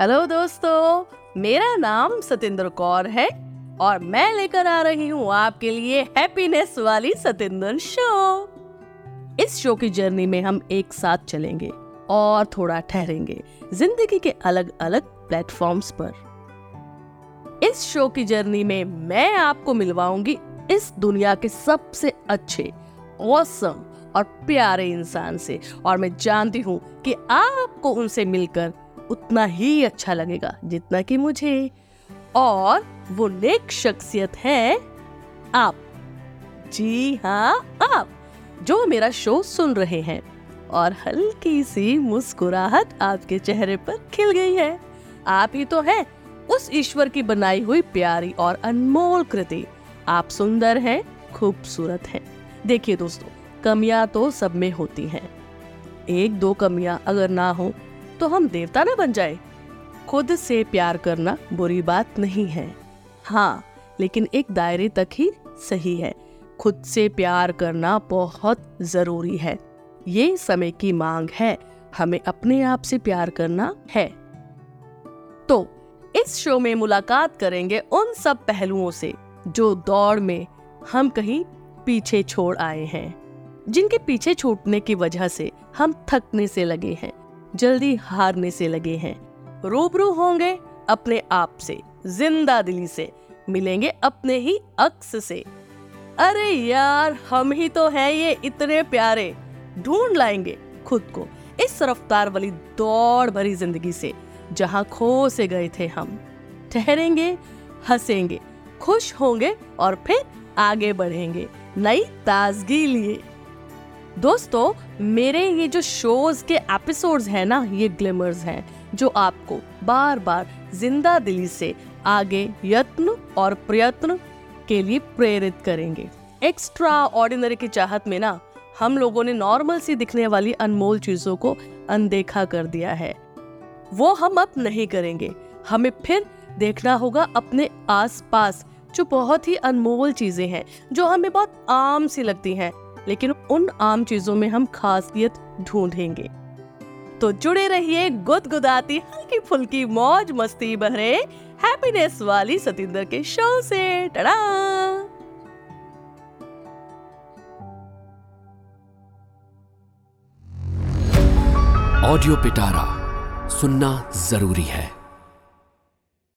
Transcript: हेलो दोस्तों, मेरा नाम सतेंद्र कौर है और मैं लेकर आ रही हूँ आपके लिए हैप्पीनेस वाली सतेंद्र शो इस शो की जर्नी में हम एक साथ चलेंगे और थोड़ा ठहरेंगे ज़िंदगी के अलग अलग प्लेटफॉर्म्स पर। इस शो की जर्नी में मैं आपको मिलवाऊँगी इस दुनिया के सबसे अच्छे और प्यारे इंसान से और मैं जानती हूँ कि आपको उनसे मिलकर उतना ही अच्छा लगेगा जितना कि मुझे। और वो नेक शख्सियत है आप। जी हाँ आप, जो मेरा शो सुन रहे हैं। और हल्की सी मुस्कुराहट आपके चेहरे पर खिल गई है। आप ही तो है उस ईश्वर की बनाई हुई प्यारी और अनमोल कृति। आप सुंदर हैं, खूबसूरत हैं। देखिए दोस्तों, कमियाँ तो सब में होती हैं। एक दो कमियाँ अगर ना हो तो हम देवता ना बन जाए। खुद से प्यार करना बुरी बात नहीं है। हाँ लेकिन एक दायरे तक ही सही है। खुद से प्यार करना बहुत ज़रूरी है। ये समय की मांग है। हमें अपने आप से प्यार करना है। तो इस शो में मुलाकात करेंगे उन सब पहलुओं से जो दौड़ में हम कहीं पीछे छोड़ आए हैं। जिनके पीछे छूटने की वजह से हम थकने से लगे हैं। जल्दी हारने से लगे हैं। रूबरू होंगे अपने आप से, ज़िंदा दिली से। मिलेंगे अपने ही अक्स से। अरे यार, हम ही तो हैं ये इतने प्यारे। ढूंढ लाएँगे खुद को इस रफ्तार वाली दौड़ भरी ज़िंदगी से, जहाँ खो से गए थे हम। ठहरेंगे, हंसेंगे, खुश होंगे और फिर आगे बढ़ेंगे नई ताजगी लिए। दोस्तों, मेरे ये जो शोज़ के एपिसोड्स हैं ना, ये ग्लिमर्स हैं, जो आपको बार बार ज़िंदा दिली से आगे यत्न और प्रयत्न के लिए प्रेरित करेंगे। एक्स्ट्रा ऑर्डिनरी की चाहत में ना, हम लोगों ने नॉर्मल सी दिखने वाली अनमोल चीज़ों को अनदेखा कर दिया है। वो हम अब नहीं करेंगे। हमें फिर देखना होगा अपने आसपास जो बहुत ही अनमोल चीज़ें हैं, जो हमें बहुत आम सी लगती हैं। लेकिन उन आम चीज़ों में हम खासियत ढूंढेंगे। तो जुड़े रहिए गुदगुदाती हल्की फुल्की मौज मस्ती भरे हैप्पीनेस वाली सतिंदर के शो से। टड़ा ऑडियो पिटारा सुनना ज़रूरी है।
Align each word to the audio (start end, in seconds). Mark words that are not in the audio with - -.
हेलो 0.00 0.26
दोस्तों, 0.26 1.04
मेरा 1.36 1.76
नाम 1.76 2.20
सतेंद्र 2.20 2.68
कौर 2.68 3.06
है 3.06 3.28
और 3.80 3.98
मैं 3.98 4.34
लेकर 4.34 4.66
आ 4.66 4.82
रही 4.82 5.08
हूँ 5.08 5.32
आपके 5.32 5.70
लिए 5.70 6.02
हैप्पीनेस 6.02 6.78
वाली 6.78 7.12
सतेंद्र 7.14 7.78
शो 7.78 8.48
इस 9.40 9.56
शो 9.56 9.74
की 9.74 9.90
जर्नी 9.90 10.26
में 10.26 10.42
हम 10.42 10.60
एक 10.70 10.92
साथ 10.92 11.18
चलेंगे 11.18 11.70
और 12.10 12.44
थोड़ा 12.44 12.80
ठहरेंगे 12.80 13.42
ज़िंदगी 13.74 14.18
के 14.18 14.30
अलग 14.30 14.72
अलग 14.80 15.02
प्लेटफॉर्म्स 15.02 15.94
पर। 16.00 16.12
इस 17.62 17.80
शो 17.80 18.08
की 18.08 18.24
जर्नी 18.24 18.64
में 18.64 18.84
मैं 18.84 19.34
आपको 19.34 19.74
मिलवाऊँगी 19.74 20.38
इस 20.70 20.92
दुनिया 20.98 21.34
के 21.34 21.48
सबसे 21.48 22.12
अच्छे 22.28 22.72
और 24.16 24.22
प्यारे 24.46 24.90
इंसान 24.90 25.38
से 25.38 25.60
और 25.86 25.96
मैं 25.96 26.16
जानती 26.16 26.60
हूँ 26.60 27.02
कि 27.02 27.14
आपको 27.30 27.90
उनसे 27.90 28.24
मिलकर 28.24 28.72
उतना 29.10 29.44
ही 29.44 29.84
अच्छा 29.84 30.14
लगेगा 30.14 30.56
जितना 30.64 31.02
कि 31.02 31.16
मुझे। 31.16 31.70
और 32.36 33.06
वो 33.12 33.28
नेक 33.28 33.72
शख्सियत 33.72 34.36
है 34.36 34.78
आप। 35.54 35.74
जी 36.72 37.14
हाँ 37.14 37.78
आप, 37.94 38.08
जो 38.62 38.86
मेरा 38.86 39.10
शो 39.10 39.42
सुन 39.42 39.74
रहे 39.74 40.00
हैं। 40.00 40.36
और 40.68 40.92
हल्की 40.92 41.62
सी 41.64 41.98
मुस्कुराहट 41.98 43.02
आपके 43.02 43.38
चेहरे 43.38 43.76
पर 43.76 43.96
खिल 44.12 44.30
गई 44.30 44.54
है। 44.54 44.80
आप 45.26 45.52
ही 45.54 45.64
तो 45.64 45.80
है 45.80 46.06
उस 46.50 46.70
ईश्वर 46.72 47.08
की 47.08 47.22
बनाई 47.22 47.60
हुई 47.60 47.80
प्यारी 47.82 48.32
और 48.38 48.54
अनमोल 48.54 49.22
कृति। 49.24 49.66
आप 50.08 50.28
सुंदर 50.28 50.78
हैं, 50.78 51.02
खूबसूरत 51.34 52.08
हैं। 52.08 52.20
देखिए 52.66 52.96
दोस्तों, 52.96 53.28
कमियाँ 53.62 54.06
तो 54.06 54.30
सब 54.30 54.54
में 54.54 54.70
होती 54.70 55.08
हैं। 55.08 55.30
एक 56.08 56.38
दो 56.38 56.52
कमियाँ 56.52 57.02
अगर 57.06 57.28
ना 57.28 57.50
हो 57.50 57.72
तो 58.20 58.28
हम 58.28 58.48
देवता 58.48 58.84
ना 58.84 58.94
बन 58.94 59.12
जाए। 59.12 59.38
खुद 60.08 60.36
से 60.36 60.64
प्यार 60.64 60.96
करना 60.96 61.38
बुरी 61.52 61.82
बात 61.82 62.18
नहीं 62.18 62.46
है। 62.46 62.74
हाँ 63.24 63.64
लेकिन 64.00 64.28
एक 64.34 64.46
दायरे 64.50 64.88
तक 64.88 65.08
ही 65.12 65.30
सही 65.46 65.96
है। 65.96 66.14
खुद 66.60 66.82
से 66.84 67.08
प्यार 67.08 67.52
करना 67.52 67.98
बहुत 67.98 68.78
ज़रूरी 68.82 69.36
है। 69.36 69.58
ये 70.08 70.36
समय 70.36 70.70
की 70.70 70.92
मांग 70.92 71.28
है। 71.40 71.58
हमें 71.98 72.20
अपने 72.20 72.62
आप 72.62 72.82
से 72.82 72.98
प्यार 72.98 73.30
करना 73.30 73.76
है। 73.94 74.06
तो 75.48 75.68
इस 76.16 76.36
शो 76.36 76.58
में 76.58 76.74
मुलाकात 76.74 77.36
करेंगे 77.36 77.78
उन 77.78 78.14
सब 78.14 78.36
पहलुओं 78.36 78.90
से 78.90 79.14
जो 79.48 79.74
दौड़ 79.74 80.20
में 80.20 80.46
हम 80.92 81.08
कहीं 81.08 81.44
पीछे 81.86 82.22
छोड़ 82.22 82.56
आए 82.56 82.84
हैं। 82.84 83.26
जिनके 83.68 83.98
पीछे 83.98 84.34
छूटने 84.34 84.80
की 84.80 84.94
वजह 84.94 85.28
से 85.28 85.52
हम 85.78 85.94
थकने 86.12 86.46
से 86.46 86.64
लगे 86.64 86.98
हैं। 87.02 87.12
जल्दी 87.56 87.94
हारने 87.96 88.50
से 88.50 88.68
लगे 88.68 88.96
हैं। 88.96 89.14
रूबरू 89.64 90.10
होंगे 90.12 90.58
अपने 90.88 91.22
आप 91.32 91.56
से, 91.58 91.78
ज़िंदा 92.06 92.60
दिली 92.62 92.86
से। 92.86 93.10
मिलेंगे 93.48 93.88
अपने 94.02 94.36
ही 94.36 94.58
अक्स 94.78 95.24
से। 95.24 95.44
अरे 96.18 96.50
यार, 96.50 97.16
हम 97.30 97.52
ही 97.52 97.68
तो 97.68 97.88
हैं 97.88 98.10
ये 98.12 98.36
इतने 98.44 98.82
प्यारे। 98.82 99.34
ढूंढ 99.78 100.16
लाएँगे 100.16 100.56
खुद 100.86 101.02
को 101.14 101.26
इस 101.64 101.78
रफ्तार 101.82 102.28
वाली 102.30 102.50
दौड़ 102.50 103.30
भरी 103.30 103.54
ज़िंदगी 103.54 103.92
से, 103.92 104.12
जहाँ 104.52 104.84
खो 104.84 105.28
से 105.28 105.46
गए 105.48 105.70
थे 105.78 105.86
हम। 105.86 106.18
ठहरेंगे, 106.72 107.30
हंसेंगे, 107.88 108.40
खुश 108.80 109.12
होंगे 109.14 109.56
और 109.78 110.02
फिर 110.06 110.24
आगे 110.58 110.92
बढ़ेंगे 110.92 111.46
नई 111.76 112.04
ताजगी 112.26 112.86
लिए। 112.86 113.20
दोस्तों, 114.18 114.72
मेरे 115.00 115.40
ये 115.50 115.66
जो 115.68 115.80
शोज़ 115.80 116.44
के 116.44 116.54
एपिसोड्स 116.54 117.26
हैं 117.28 117.44
ना, 117.46 117.62
ये 117.72 117.88
ग्लिमर्स 117.88 118.38
हैं, 118.38 118.64
जो 118.94 119.08
आपको 119.08 119.58
बार 119.84 120.18
बार 120.18 120.46
ज़िंदा 120.74 121.18
दिली 121.18 121.46
से 121.46 121.74
आगे 122.06 122.48
यत्न 122.64 123.16
और 123.38 123.54
प्रयत्न 123.54 124.18
के 124.68 124.82
लिए 124.82 124.98
प्रेरित 125.16 125.60
करेंगे। 125.64 126.08
एक्स्ट्रा 126.42 126.92
ऑर्डिनरी 127.06 127.56
की 127.56 127.68
चाहत 127.68 128.08
में 128.08 128.18
ना, 128.18 128.38
हम 128.80 128.96
लोगों 128.98 129.24
ने 129.24 129.32
नॉर्मल 129.32 129.80
सी 129.80 129.94
दिखने 129.94 130.26
वाली 130.26 130.52
अनमोल 130.52 130.98
चीज़ों 130.98 131.36
को 131.36 131.56
अनदेखा 131.90 132.44
कर 132.44 132.66
दिया 132.66 132.92
है। 132.92 133.14
वो 133.92 134.12
हम 134.14 134.40
अब 134.40 134.52
नहीं 134.58 134.86
करेंगे। 134.86 135.30
हमें 135.68 135.90
फिर 136.06 136.26
देखना 136.58 136.94
होगा 136.94 137.28
अपने 137.36 137.68
आसपास 137.90 138.64
जो 138.94 139.04
बहुत 139.04 139.48
ही 139.48 139.54
अनमोल 139.54 140.12
चीज़ें 140.12 140.48
हैं, 140.48 140.64
जो 140.92 141.06
हमें 141.06 141.30
बहुत 141.32 141.66
आम 141.70 142.06
सी 142.06 142.22
लगती 142.22 142.54
हैं। 142.54 142.72
लेकिन 143.08 143.34
उन 143.50 143.68
आम 143.80 144.04
चीज़ों 144.04 144.34
में 144.34 144.48
हम 144.48 144.66
खासियत 144.74 145.34
ढूंढेंगे। 145.60 146.28
तो 147.20 147.32
जुड़े 147.32 147.66
रहिए 147.68 148.08
गुदगुदाती 148.10 148.98
हल्की 149.06 149.38
फुल्की 149.38 149.84
मौज 149.84 150.32
मस्ती 150.32 150.76
भरे 150.76 151.14
हैप्पीनेस 151.64 152.20
वाली 152.22 152.58
सतिंदर 152.58 153.04
के 153.04 153.22
शो 153.24 153.60
से। 153.62 154.08
टड़ा 154.08 154.34
ऑडियो 162.06 162.36
पिटारा 162.36 162.84
सुनना 163.50 163.88
ज़रूरी 164.16 164.62
है। 164.62 164.84